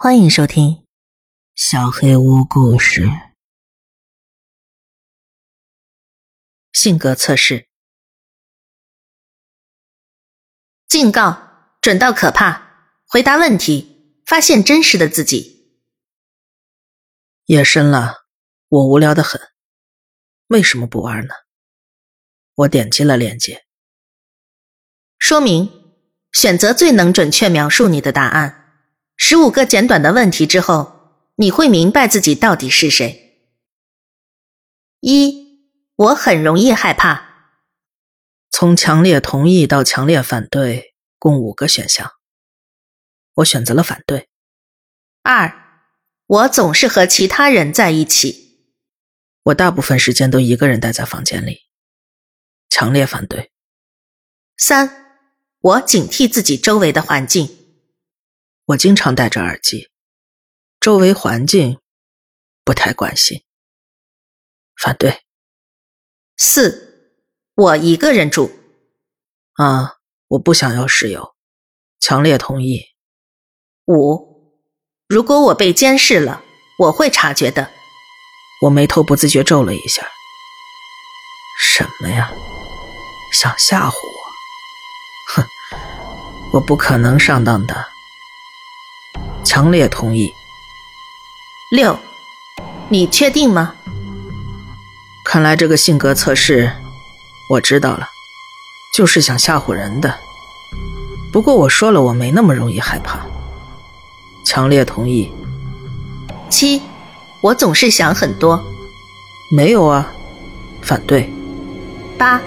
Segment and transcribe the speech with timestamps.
[0.00, 0.74] 欢迎收听
[1.56, 3.02] 《小黑屋故事》
[6.72, 7.66] 性格测试。
[10.86, 12.92] 警告：准到可怕！
[13.08, 15.82] 回答问题，发现真实的自己。
[17.46, 18.28] 夜深了，
[18.68, 19.40] 我无聊的很，
[20.46, 21.34] 为什么不玩呢？
[22.54, 23.66] 我点击了链接。
[25.18, 25.68] 说明：
[26.30, 28.57] 选择最能准确描述你的答案。
[29.20, 33.50] 十五个简短的问题之后，你会明白自己到底是谁。
[35.00, 35.60] 一，
[35.96, 37.26] 我很容易害怕。
[38.48, 42.12] 从强烈同意到强烈反对，共五个选项，
[43.34, 44.28] 我选择了反对。
[45.22, 45.82] 二，
[46.26, 48.70] 我总是和其他人在一起。
[49.42, 51.62] 我大部分时间都一个人待在房间里，
[52.70, 53.50] 强烈反对。
[54.56, 55.18] 三，
[55.60, 57.57] 我警惕自己周围的环境。
[58.68, 59.90] 我经常戴着耳机，
[60.78, 61.80] 周围环境
[62.64, 63.42] 不太关心。
[64.76, 65.22] 反对。
[66.36, 67.16] 四，
[67.54, 68.50] 我一个人住。
[69.54, 69.96] 啊，
[70.28, 71.34] 我不想要室友。
[71.98, 72.82] 强烈同意。
[73.86, 74.52] 五，
[75.06, 76.42] 如果我被监视了，
[76.78, 77.70] 我会察觉的。
[78.60, 80.06] 我眉头不自觉皱了一下。
[81.58, 82.30] 什么呀？
[83.32, 85.32] 想吓唬我？
[85.34, 85.46] 哼，
[86.52, 87.88] 我不可能上当的。
[89.48, 90.30] 强烈同意。
[91.70, 91.98] 六，
[92.90, 93.74] 你确定吗？
[95.24, 96.70] 看来这个性格测试，
[97.52, 98.10] 我知道了，
[98.94, 100.14] 就是想吓唬人的。
[101.32, 103.24] 不过我说了，我没那么容易害怕。
[104.44, 105.32] 强烈同意。
[106.50, 106.82] 七，
[107.40, 108.62] 我总是想很多。
[109.50, 110.12] 没有啊，
[110.82, 111.32] 反对。
[112.18, 112.38] 八，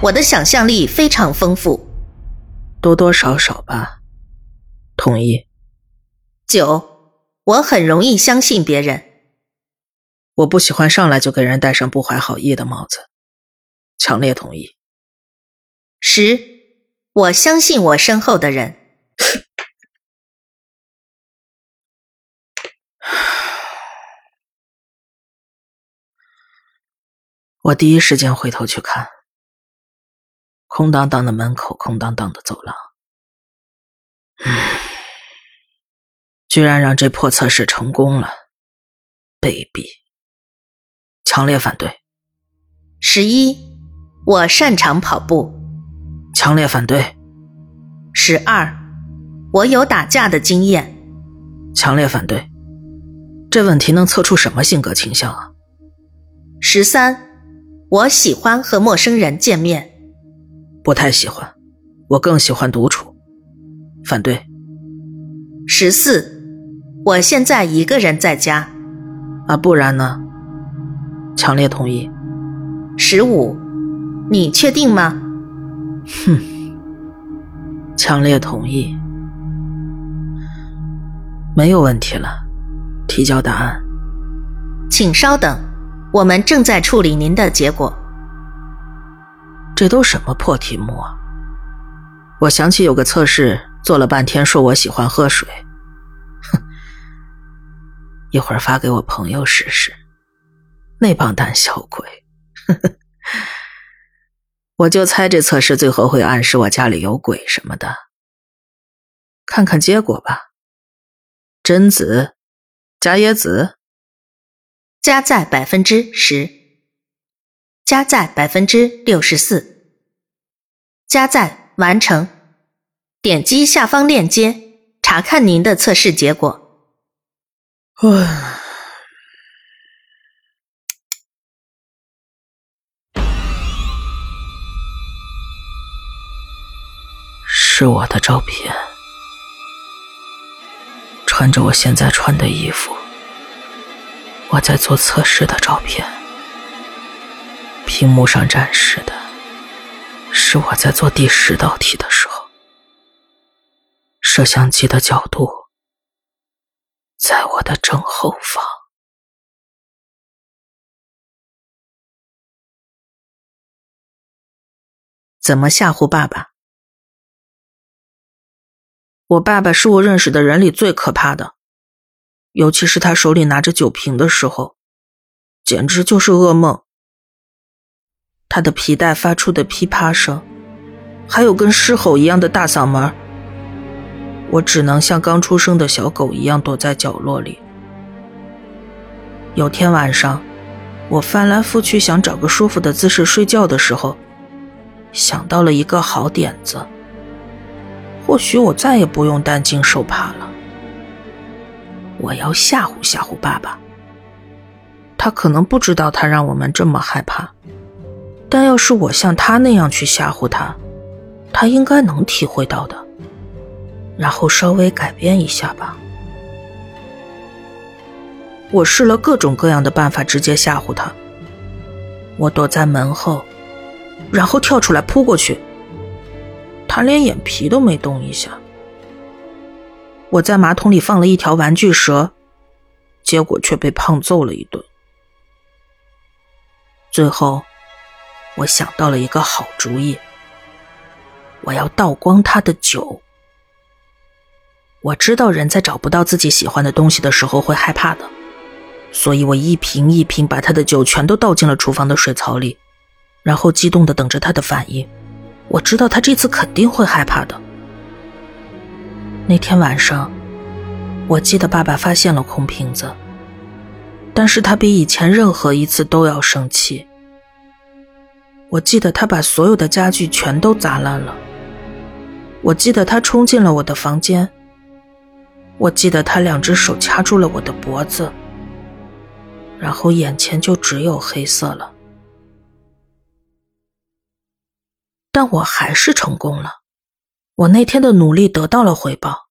[0.00, 1.84] 我的想象力非常丰富。
[2.80, 3.98] 多多少少吧。
[4.96, 5.49] 同意。
[6.50, 9.22] 九，我很容易相信别人。
[10.34, 13.08] 我不喜欢上来就给人戴上不怀好意的帽子。
[13.96, 14.76] 强烈同意。
[16.00, 16.40] 十，
[17.12, 18.74] 我相信我身后的人。
[27.62, 29.08] 我第一时间回头去看，
[30.66, 32.74] 空荡荡的门口，空荡荡的走廊。
[36.50, 38.28] 居然让这破测试成功了，
[39.40, 39.84] 卑鄙！
[41.24, 41.88] 强烈反对。
[42.98, 43.56] 十一，
[44.26, 45.54] 我擅长跑步。
[46.34, 47.16] 强烈反对。
[48.12, 48.76] 十二，
[49.52, 50.92] 我有打架的经验。
[51.72, 52.44] 强烈反对。
[53.48, 55.52] 这问题能测出什么性格倾向啊？
[56.60, 57.30] 十三，
[57.90, 59.88] 我喜欢和陌生人见面。
[60.82, 61.54] 不太喜欢，
[62.08, 63.14] 我更喜欢独处。
[64.04, 64.44] 反对。
[65.68, 66.39] 十四。
[67.02, 68.68] 我现在一个人在家，
[69.46, 70.20] 啊，不然呢？
[71.34, 72.10] 强烈同意。
[72.98, 73.58] 十五，
[74.30, 75.14] 你确定吗？
[76.26, 76.38] 哼，
[77.96, 78.94] 强烈同意。
[81.56, 82.28] 没有问题了，
[83.08, 83.80] 提交答案。
[84.90, 85.58] 请稍等，
[86.12, 87.90] 我们正在处理您的结果。
[89.74, 91.16] 这都什么破题目啊！
[92.40, 95.48] 我想起有个测试，做了半天，说我喜欢喝水。
[98.30, 99.92] 一会儿发给我朋友试试，
[101.00, 102.24] 那帮胆小鬼，
[104.76, 107.94] 我就猜这测试最后会暗示我家里有鬼什么的。
[109.46, 110.50] 看看结果吧。
[111.62, 112.34] 贞子，
[112.98, 113.76] 加椰子，
[115.02, 116.48] 加在百分之十，
[117.84, 119.94] 加在百分之六十四，
[121.06, 122.28] 加在完成。
[123.20, 126.59] 点击下方链接查看您的测试结果。
[128.02, 128.08] 唉，
[137.46, 138.74] 是我的照片，
[141.26, 142.96] 穿着我现在穿的衣服，
[144.48, 146.08] 我在做测试的照片。
[147.84, 149.12] 屏幕上展示的
[150.32, 152.48] 是我在做第十道题的时候，
[154.22, 155.59] 摄像机的角度。
[157.20, 158.64] 在我的正后方，
[165.38, 166.52] 怎么吓唬爸爸？
[169.26, 171.56] 我爸爸是我认识的人里最可怕的，
[172.52, 174.78] 尤其是他手里拿着酒瓶的时候，
[175.62, 176.82] 简直就是噩梦。
[178.48, 180.42] 他的皮带发出的噼啪声，
[181.28, 183.14] 还有跟狮吼一样的大嗓门，
[184.50, 187.58] 我只能像刚出生的小狗一样躲在角落里。
[189.54, 190.42] 有天晚上，
[191.08, 194.16] 我翻来覆去想找个舒服的姿势睡觉的时候，
[195.12, 196.84] 想到了一个好点子。
[198.26, 200.48] 或许我再也不用担惊受怕了。
[202.18, 203.78] 我要吓唬吓唬爸爸。
[205.16, 207.50] 他可能不知道他让我们这么害怕，
[208.48, 210.74] 但要是我像他那样去吓唬他，
[211.52, 212.96] 他应该能体会到的。
[214.20, 215.96] 然后稍微改变一下吧。
[218.70, 221.10] 我试了各种各样的办法，直接吓唬他。
[222.36, 223.42] 我躲在门后，
[224.30, 225.58] 然后跳出来扑过去。
[226.86, 228.50] 他连眼皮都没动一下。
[230.28, 232.30] 我在马桶里放了一条玩具蛇，
[233.22, 234.84] 结果却被胖揍了一顿。
[237.10, 237.62] 最后，
[238.56, 240.18] 我想到了一个好主意。
[241.62, 243.22] 我要倒光他的酒。
[245.02, 248.24] 我知道人在找不到自己喜欢的东西的时候会害怕的，
[249.12, 252.76] 所以我一瓶一瓶把他的酒全都倒进了厨房的水槽里，
[253.42, 255.06] 然后激动的等着他的反应。
[255.68, 257.58] 我知道他这次肯定会害怕的。
[259.46, 260.30] 那天晚上，
[261.26, 263.10] 我记得爸爸发现了空瓶子，
[264.34, 267.06] 但是他比以前任何一次都要生气。
[268.68, 271.34] 我记得他把所有的家具全都砸烂了。
[272.60, 274.46] 我记得他冲进了我的房间。
[275.80, 278.30] 我记得他两只手掐住了我的脖子，
[279.78, 281.94] 然后眼前就只有黑色了。
[285.32, 286.82] 但我还是成功了，
[287.54, 289.48] 我那天的努力得到了回报。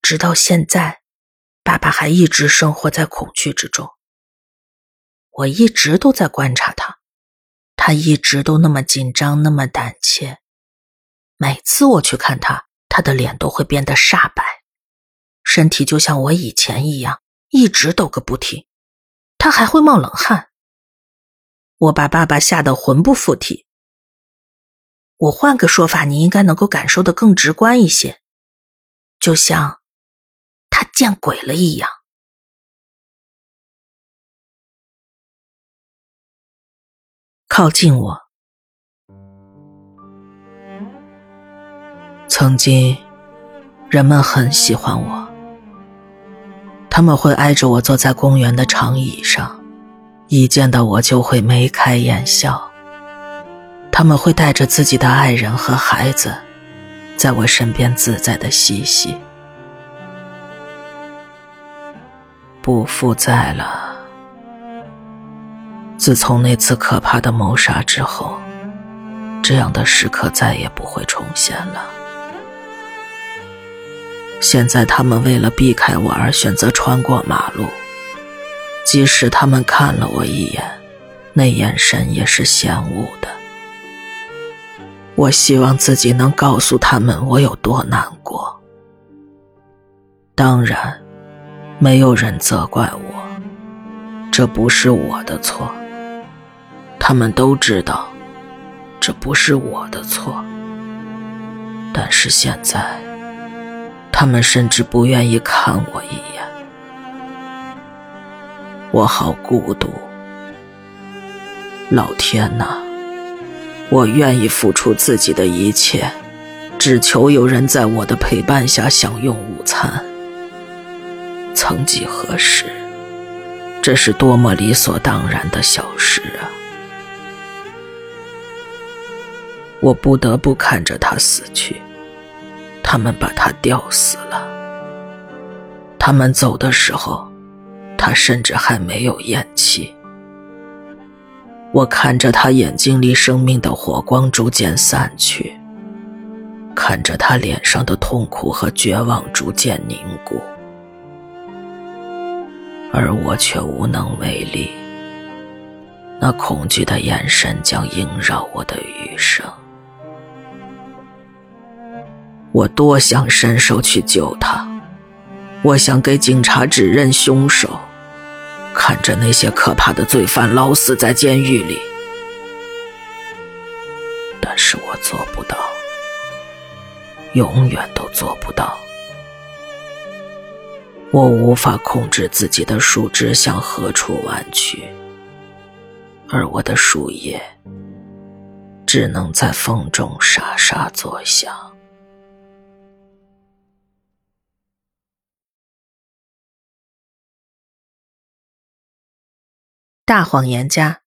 [0.00, 1.00] 直到现在，
[1.64, 3.90] 爸爸还一直生活在恐惧之中。
[5.30, 6.98] 我一直都在观察他，
[7.74, 10.38] 他一直都那么紧张，那么胆怯。
[11.36, 14.44] 每次我去看他，他的脸都会变得煞白。
[15.46, 18.66] 身体就像我以前一样，一直抖个不停，
[19.38, 20.50] 他还会冒冷汗。
[21.78, 23.64] 我把爸爸吓得魂不附体。
[25.18, 28.20] 我换个说法，你应该能够感受的更直观一些，
[29.20, 29.80] 就像
[30.68, 31.88] 他见鬼了一样。
[37.46, 38.20] 靠近我，
[42.28, 42.98] 曾经
[43.88, 45.25] 人们很喜欢我。
[46.96, 49.60] 他们会挨着我坐在公园的长椅上，
[50.28, 52.70] 一见到我就会眉开眼笑。
[53.92, 56.34] 他们会带着自己的爱人和孩子，
[57.14, 59.14] 在我身边自在的嬉戏。
[62.62, 63.94] 不复在了。
[65.98, 68.38] 自从那次可怕的谋杀之后，
[69.42, 71.84] 这样的时刻再也不会重现了。
[74.40, 77.66] 现在他们为了避开我而选择穿过马路，
[78.84, 80.62] 即使他们看了我一眼，
[81.32, 83.28] 那眼神也是嫌恶的。
[85.14, 88.60] 我希望自己能告诉他们我有多难过。
[90.34, 91.00] 当然，
[91.78, 93.24] 没有人责怪我，
[94.30, 95.72] 这不是我的错。
[96.98, 98.08] 他们都知道，
[99.00, 100.44] 这不是我的错。
[101.94, 103.05] 但是现在。
[104.18, 106.42] 他们甚至不愿意看我一眼，
[108.90, 109.92] 我好孤独。
[111.90, 112.78] 老天呐，
[113.90, 116.10] 我愿意付出自己的一切，
[116.78, 120.02] 只求有人在我的陪伴下享用午餐。
[121.54, 122.64] 曾几何时，
[123.82, 126.48] 这是多么理所当然的小事啊！
[129.80, 131.82] 我不得不看着他死去。
[132.88, 134.46] 他们把他吊死了。
[135.98, 137.26] 他们走的时候，
[137.98, 139.92] 他甚至还没有咽气。
[141.72, 145.52] 我看着他眼睛里生命的火光逐渐散去，
[146.76, 150.40] 看着他脸上的痛苦和绝望逐渐凝固，
[152.92, 154.70] 而我却无能为力。
[156.20, 159.44] 那恐惧的眼神将萦绕我的余生。
[162.56, 164.66] 我多想伸手去救他，
[165.60, 167.78] 我想给警察指认凶手，
[168.74, 171.78] 看着那些可怕的罪犯老死在监狱里，
[174.40, 175.58] 但是我做不到，
[177.34, 178.74] 永远都做不到。
[181.10, 184.88] 我无法控制自己的树枝向何处弯曲，
[186.30, 187.38] 而我的树叶
[188.86, 191.52] 只能在风中沙沙作响。
[200.06, 201.02] 大谎言家。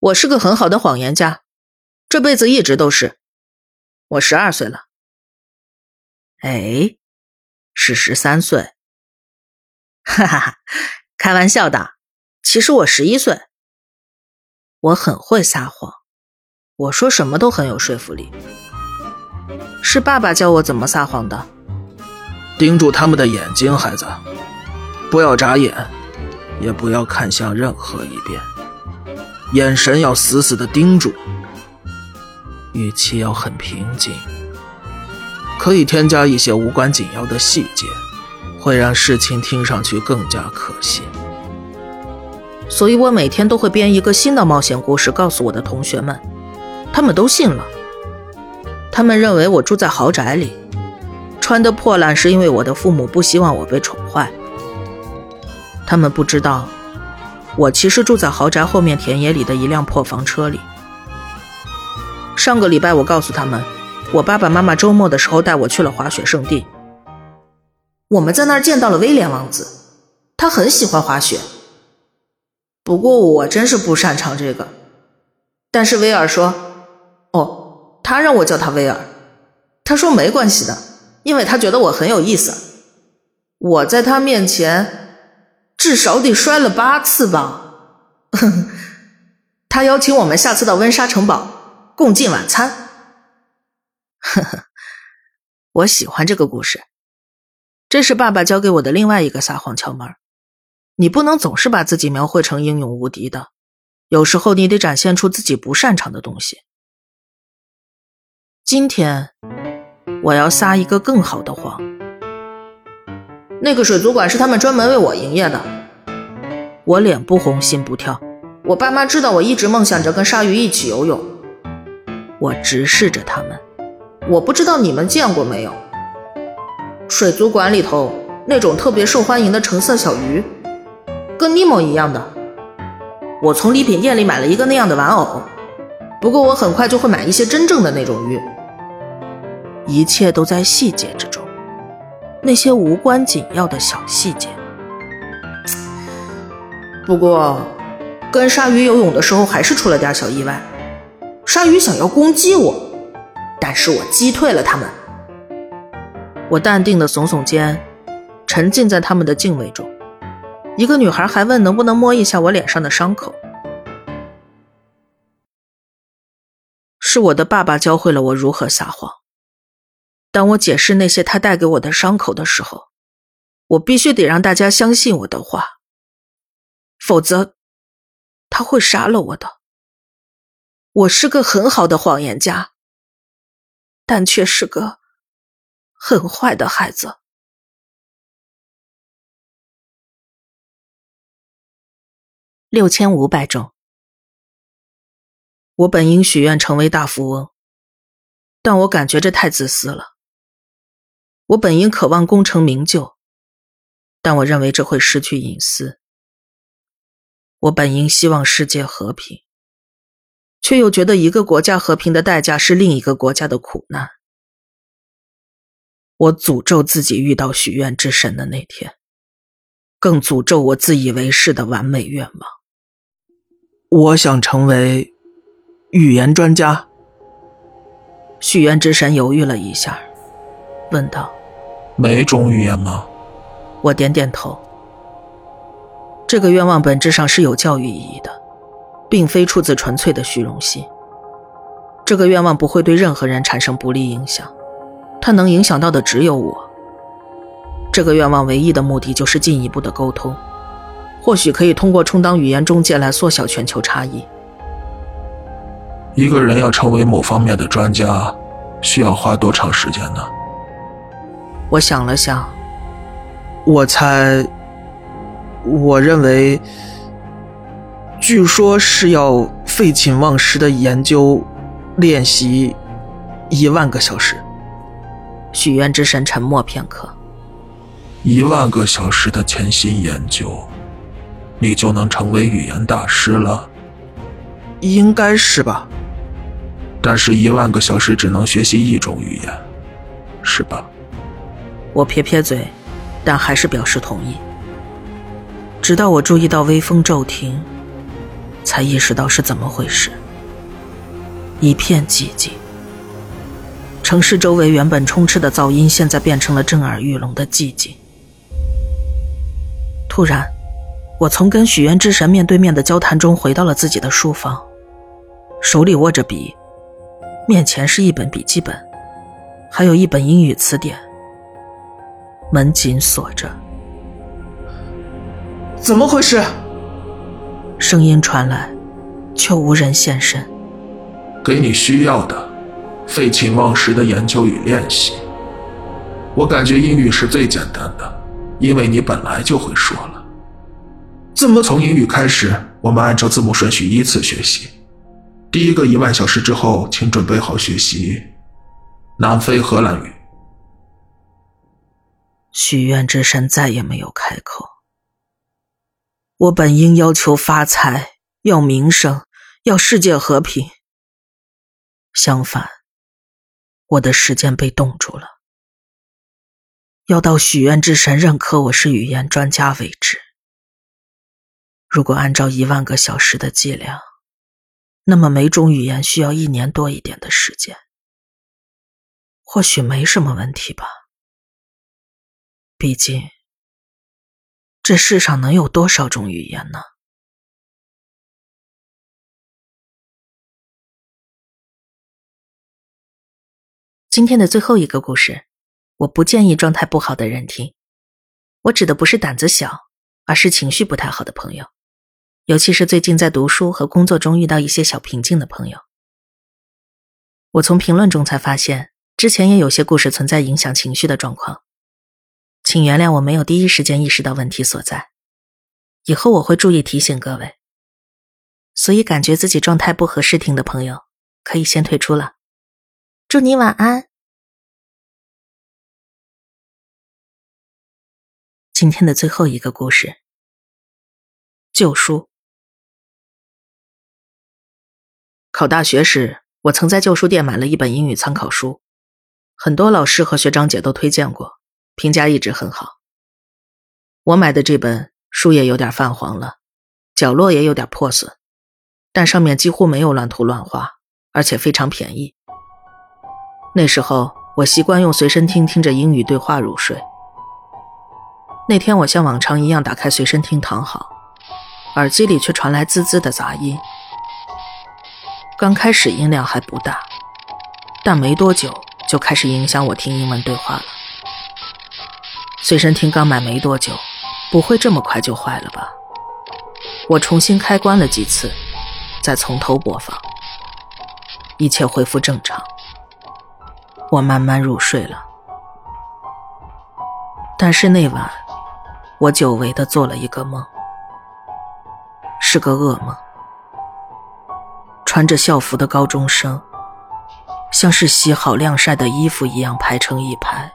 [0.00, 1.44] 我是个很好的谎言家，
[2.08, 3.20] 这辈子一直都是。
[4.08, 4.86] 我十二岁了。
[6.40, 6.96] 哎，
[7.72, 8.72] 是十三岁。
[10.02, 10.56] 哈哈哈，
[11.16, 11.92] 开玩笑的。
[12.42, 13.42] 其实我十一岁。
[14.80, 15.94] 我很会撒谎，
[16.74, 18.32] 我说什么都很有说服力。
[19.84, 21.46] 是爸爸教我怎么撒谎的。
[22.58, 24.04] 盯住他们的眼睛，孩子，
[25.12, 25.72] 不要眨眼，
[26.60, 28.40] 也不要看向任何一边，
[29.54, 31.12] 眼神要死死的盯住，
[32.72, 34.12] 语气要很平静，
[35.58, 37.86] 可以添加一些无关紧要的细节，
[38.60, 41.02] 会让事情听上去更加可信。
[42.68, 46.20] 所以我每天都会编一个新的冒险故事告诉我的同学们，
[46.92, 47.64] 他们都信了。
[48.92, 50.52] 他们认为我住在豪宅里，
[51.40, 54.30] 穿得破烂是因为我的父母不希望我被宠坏。
[55.90, 56.68] 他们不知道，
[57.56, 60.60] 我其实住在豪宅后面田野里的一辆破房车里。
[62.36, 63.60] 上个礼拜我告诉他们，
[64.12, 66.64] 我爸爸妈妈周末的时候带我去了滑雪圣地。
[68.06, 69.66] 我们在那儿见到了威廉王子，
[70.36, 71.40] 他很喜欢滑雪。
[72.84, 74.68] 不过我真是不擅长这个，
[75.72, 76.54] 但是威尔说
[77.34, 78.96] ：“哦，他让我叫他威尔。
[79.82, 80.78] 他说没关系的，
[81.24, 82.54] 因为他觉得我很有意思。
[83.58, 85.09] 我在他面前
[85.80, 87.74] 至少得摔了八次吧。
[89.66, 92.68] 他邀请我们下次到温莎城堡共进晚餐。
[94.18, 94.64] 呵呵，
[95.72, 96.82] 我喜欢这个故事，
[97.88, 100.06] 这是爸爸教给我的另外一个撒谎窍门。”
[100.96, 103.48] 你不能总是把自己描绘成英勇无敌的，
[104.08, 106.58] 有时候你得展现出自己不擅长的东西。
[108.62, 109.30] 今天
[110.24, 111.99] 我要撒一个更好的谎。
[113.62, 115.60] 那个水族馆是他们专门为我营业的。
[116.84, 118.18] 我脸不红心不跳。
[118.64, 121.20] 我爸妈知道我一直梦想着跟鲨鱼一起游泳。
[122.38, 123.50] 我直视着他们。
[124.28, 125.72] 我不知道你们见过没有？
[127.08, 128.12] 水族馆里头
[128.46, 130.42] 那种特别受欢迎的橙色小鱼。
[131.38, 132.32] 跟尼莫一样的，
[133.42, 135.42] 我从礼品店里买了一个那样的玩偶。
[136.20, 138.40] 不过我很快就会买一些真正的那种鱼。
[139.86, 141.39] 一切都在细节之中，
[142.42, 144.48] 那些无关紧要的小细节。
[147.06, 147.60] 不过，
[148.32, 150.60] 跟鲨鱼游泳的时候还是出了点小意外。
[151.44, 152.74] 鲨鱼想要攻击我，
[153.60, 154.88] 但是我击退了他们。
[156.48, 157.80] 我淡定的耸耸肩，
[158.46, 159.88] 沉浸在他们的敬畏中。
[160.76, 163.34] 一个女孩还问能不能摸一下我脸上的伤口。
[167.00, 169.19] 是我的爸爸教会了我如何撒谎。
[170.30, 172.88] 当我解释那些他带给我的伤口的时候，
[173.66, 175.80] 我必须得让大家相信我的话，
[176.98, 177.56] 否则
[178.48, 179.60] 他会杀了我的。
[180.92, 182.72] 我是个很好的谎言家，
[184.06, 184.98] 但却是个
[185.92, 187.18] 很坏的孩子。
[192.68, 193.72] 六千五百种。
[195.74, 197.50] 我本应许愿成为大富翁，
[198.62, 200.16] 但我感觉这太自私了。
[201.50, 203.16] 我本应渴望功成名就，
[204.22, 205.98] 但我认为这会失去隐私。
[207.58, 209.40] 我本应希望世界和平，
[210.60, 214.10] 却又觉得一个国家和平的代价是另一个国家的苦难。
[216.16, 218.94] 我诅咒自己遇到许愿之神的那天，
[219.98, 222.50] 更诅咒我自以为是的完美愿望。
[223.88, 225.12] 我想成为
[225.90, 226.88] 语言专家。
[228.38, 230.00] 许愿之神犹豫了一下，
[230.92, 231.34] 问道
[232.00, 233.04] ：“每种语言吗？”
[233.82, 234.58] 我点点头。
[236.26, 238.30] 这个愿望本质上是有教育意义的，
[239.10, 240.82] 并非出自纯粹的虚荣心。
[242.06, 244.46] 这个愿望不会对任何人产生不利影响，
[245.20, 246.56] 它能影响到的只有我。
[247.92, 250.34] 这个愿望唯一的目的就是进一步的沟通。
[251.22, 254.24] 或许可以通过充当语言中介来缩小全球差异。
[256.14, 258.34] 一个人要成为某方面的专家，
[258.80, 260.26] 需要花多长时间呢？
[261.70, 262.46] 我想了想，
[263.64, 264.44] 我猜，
[265.64, 266.60] 我认为，
[268.20, 271.40] 据说是要废寝忘食的研究、
[271.96, 272.74] 练习
[273.48, 274.36] 一万个小时。
[275.52, 277.08] 许愿之神沉默片刻。
[278.24, 280.60] 一万个小时的潜心研究。
[281.62, 283.68] 你就能成为语言大师了，
[284.80, 285.86] 应该是吧？
[287.02, 289.52] 但是，一万个小时只能学习一种语言，
[290.42, 290.89] 是吧？
[291.92, 292.66] 我撇撇嘴，
[293.24, 294.34] 但还是表示同意。
[295.82, 297.60] 直到我注意到微风骤停，
[298.62, 300.10] 才意识到是怎么回事。
[301.60, 302.52] 一片寂静，
[304.02, 307.92] 城市周围原本充斥的噪音，现在变成了震耳欲聋的寂静。
[310.08, 310.46] 突然，
[311.18, 314.60] 我从跟许愿之神面对面的交谈中回到了自己的书房，
[315.60, 316.54] 手里握着笔，
[317.48, 318.74] 面前是一本笔记本，
[319.70, 320.96] 还有一本英语词典。
[322.50, 323.50] 门紧锁着。
[325.76, 326.42] 怎么回事？
[327.78, 328.70] 声音传来，
[329.34, 330.44] 却无人现身。
[331.42, 332.48] 给你需要的，
[333.06, 335.14] 废寝忘食的研究与练习。
[336.34, 338.22] 我感觉英语是最简单的，
[338.58, 340.22] 因为你本来就会说了。
[341.34, 342.52] 怎么从英语开始？
[342.82, 344.68] 我们按照字母顺序依次学习。
[345.50, 348.22] 第一个一万小时之后，请准备好学习
[349.18, 350.12] 南非荷兰语。
[352.52, 354.68] 许愿之神再也没有开口。
[356.36, 359.26] 我本应要求发财，要名声，
[359.64, 360.70] 要世界和平。
[362.12, 362.68] 相反，
[363.86, 365.28] 我的时间被冻住了，
[367.06, 370.20] 要到许愿之神认可我是语言专家为止。
[371.88, 374.00] 如果按照一万个小时的计量，
[375.04, 377.76] 那么每种语言需要一年多一点的时间。
[379.42, 380.86] 或许没什么问题吧。
[382.80, 383.28] 毕竟，
[384.82, 386.80] 这世上能有多少种语言呢？
[394.08, 395.44] 今天的最后一个故事，
[395.98, 397.74] 我不建议状态不好的人听。
[398.62, 399.80] 我指的不是胆子小，
[400.24, 401.66] 而是情绪不太好的朋友，
[402.46, 405.80] 尤其是最近在读书和工作中遇到一些小瓶颈的朋友。
[407.50, 411.62] 我从评论中才发现，之前也有些故事存在影响情绪的状况。
[412.70, 415.10] 请原谅我没有第一时间意识到问题所在，
[416.04, 417.56] 以后我会注意提醒各位。
[418.76, 421.00] 所以感觉自己状态不合适听的朋友，
[421.42, 422.36] 可以先退出了。
[423.26, 424.08] 祝你晚安。
[428.72, 430.20] 今天的最后一个故事，
[431.72, 432.30] 旧书。
[435.50, 438.80] 考大学时，我曾在旧书店买了一本英语参考书，
[439.56, 441.59] 很多老师和学长姐都推荐过。
[441.94, 442.98] 评价一直很好。
[444.24, 446.56] 我买的这本书页有点泛黄了，
[447.14, 448.32] 角落也有点破损，
[449.12, 450.92] 但上面几乎没有乱涂乱画，
[451.32, 452.34] 而且非常便宜。
[453.74, 457.00] 那时候我习惯用随身听听着英语对话入睡。
[458.68, 461.08] 那天我像往常一样打开随身听躺好，
[461.96, 463.76] 耳机里却传来滋滋的杂音。
[465.58, 467.00] 刚开始音量还不大，
[468.04, 468.72] 但没多久
[469.08, 470.82] 就开始影响我听英文对话了。
[472.62, 473.92] 随身听刚买没多久，
[474.50, 475.90] 不会这么快就坏了吧？
[477.08, 478.52] 我重新开关了几次，
[479.22, 480.16] 再从头播放，
[481.56, 482.62] 一切恢复正常。
[484.10, 485.24] 我慢慢入睡了。
[487.58, 488.30] 但是那晚，
[489.18, 490.64] 我久违的做了一个梦，
[492.40, 493.14] 是个噩梦。
[495.04, 496.60] 穿着校服的高中生，
[497.72, 500.72] 像是洗好晾晒的衣服一样排成一排。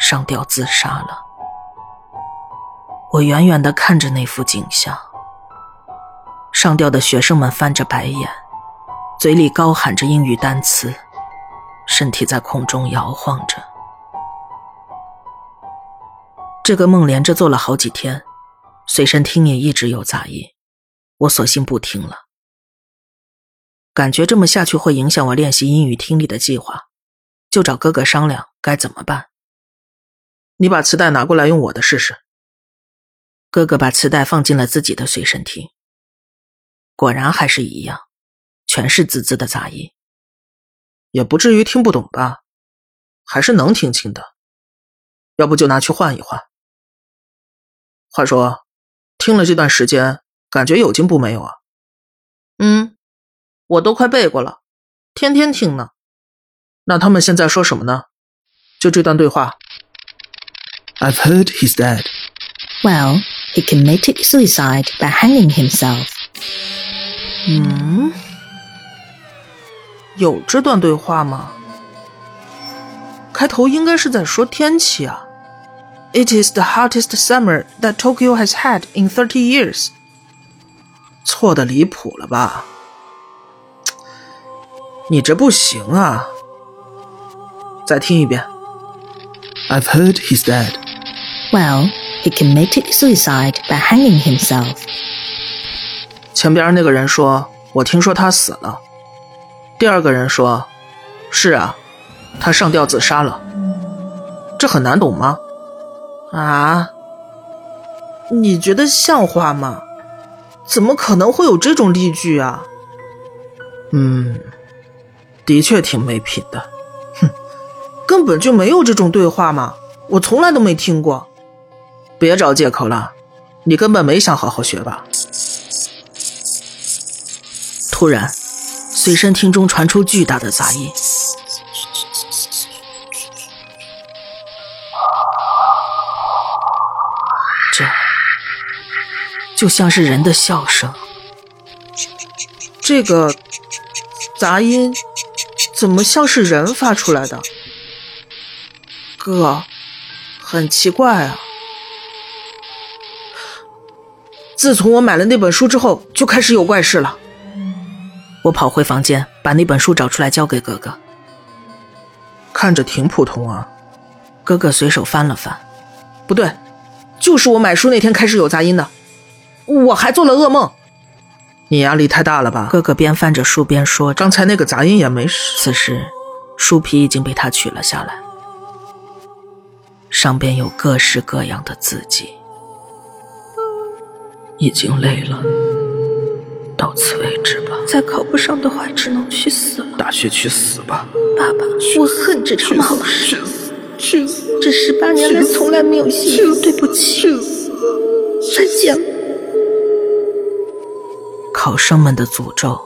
[0.00, 1.26] 上吊自杀了。
[3.12, 4.98] 我远远的看着那幅景象，
[6.52, 8.28] 上吊的学生们翻着白眼，
[9.20, 10.94] 嘴里高喊着英语单词，
[11.86, 13.62] 身体在空中摇晃着。
[16.64, 18.22] 这个梦连着做了好几天，
[18.86, 20.44] 随身听也一直有杂音，
[21.18, 22.26] 我索性不听了。
[23.92, 26.84] 感觉这么下去会影响我练习英语听力的计划，
[27.50, 29.29] 就找哥哥商量该怎么办。
[30.62, 32.18] 你把磁带拿过来用我的试试。
[33.50, 35.70] 哥哥把磁带放进了自己的随身听，
[36.94, 37.98] 果然还是一样，
[38.66, 39.90] 全是滋滋的杂音。
[41.12, 42.42] 也不至于听不懂吧？
[43.24, 44.34] 还是能听清的。
[45.36, 46.38] 要不就拿去换一换。
[48.10, 48.66] 话说，
[49.16, 50.20] 听了这段时间，
[50.50, 51.54] 感觉有进步没有啊？
[52.58, 52.98] 嗯，
[53.66, 54.60] 我都快背过了，
[55.14, 55.88] 天天听呢。
[56.84, 58.04] 那他们现在说什么呢？
[58.78, 59.56] 就这段对话。
[60.99, 62.03] I've heard he's dead.
[62.83, 63.21] Well,
[63.53, 66.07] he committed suicide by hanging himself.
[67.47, 68.11] 嗯，
[70.17, 71.51] 有这段对话吗？
[73.33, 75.25] 开头应该是在说天气啊。
[76.13, 79.89] It is the hottest summer that Tokyo has had in thirty years.
[81.25, 82.63] 错的离谱了吧？
[85.09, 86.25] 你这不行啊！
[87.85, 88.43] 再听一遍。
[89.69, 90.73] I've heard he's dead.
[91.52, 91.90] Well,
[92.22, 94.76] he committed suicide by hanging himself.
[96.32, 98.78] 前边那个人说：“我听说他死了。”
[99.78, 100.64] 第二个人说
[101.30, 101.74] ：“是啊，
[102.38, 103.40] 他上吊自杀了。”
[104.58, 105.38] 这很难懂吗？
[106.32, 106.90] 啊？
[108.30, 109.82] 你觉得像话吗？
[110.64, 112.62] 怎么可能会有这种例句啊？
[113.92, 114.38] 嗯，
[115.44, 116.62] 的确挺没品的。
[117.20, 117.28] 哼，
[118.06, 119.74] 根本就没有这种对话嘛，
[120.08, 121.26] 我从来都没听过。
[122.20, 123.12] 别找借口了，
[123.64, 125.04] 你根本没想好好学吧？
[127.90, 128.30] 突然，
[128.90, 130.92] 随身听中传出巨大的杂音。
[137.72, 137.86] 这
[139.56, 140.92] 就像是人的笑声。
[142.80, 143.34] 这个
[144.36, 144.94] 杂音
[145.74, 147.40] 怎么像是人发出来的？
[149.16, 149.64] 哥，
[150.42, 151.38] 很奇怪啊。
[154.60, 157.16] 自从我买了那本书之后，就开始有怪事了。
[158.42, 160.92] 我跑回房间，把那本书找出来交给哥哥。
[162.52, 163.66] 看着挺普通啊。
[164.44, 165.58] 哥哥随手翻了翻，
[166.26, 166.52] 不对。
[167.18, 168.86] 就是我买书那天开始有杂音的，
[169.64, 170.70] 我还做了噩梦。
[171.68, 172.68] 你压力太大了吧？
[172.70, 176.04] 哥哥边翻着书边说：“刚才那个杂音也没事。”此时，
[176.58, 178.12] 书皮已经被他取了下来，
[180.10, 182.34] 上边有各式各样的字迹。
[184.60, 185.42] 已经累了，
[186.76, 187.72] 到此为止吧。
[187.88, 189.88] 再考不上的话，只能去死了。
[189.96, 191.64] 大学去死吧，爸爸！
[191.98, 193.38] 我恨这场考试。
[193.96, 194.58] 去死！
[194.60, 197.20] 这十八年来从来没有幸福，对不起。
[197.22, 197.72] 去死！
[198.54, 198.94] 再见。
[201.54, 202.78] 考生们的诅咒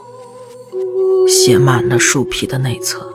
[1.27, 3.14] 写满了树皮的内侧。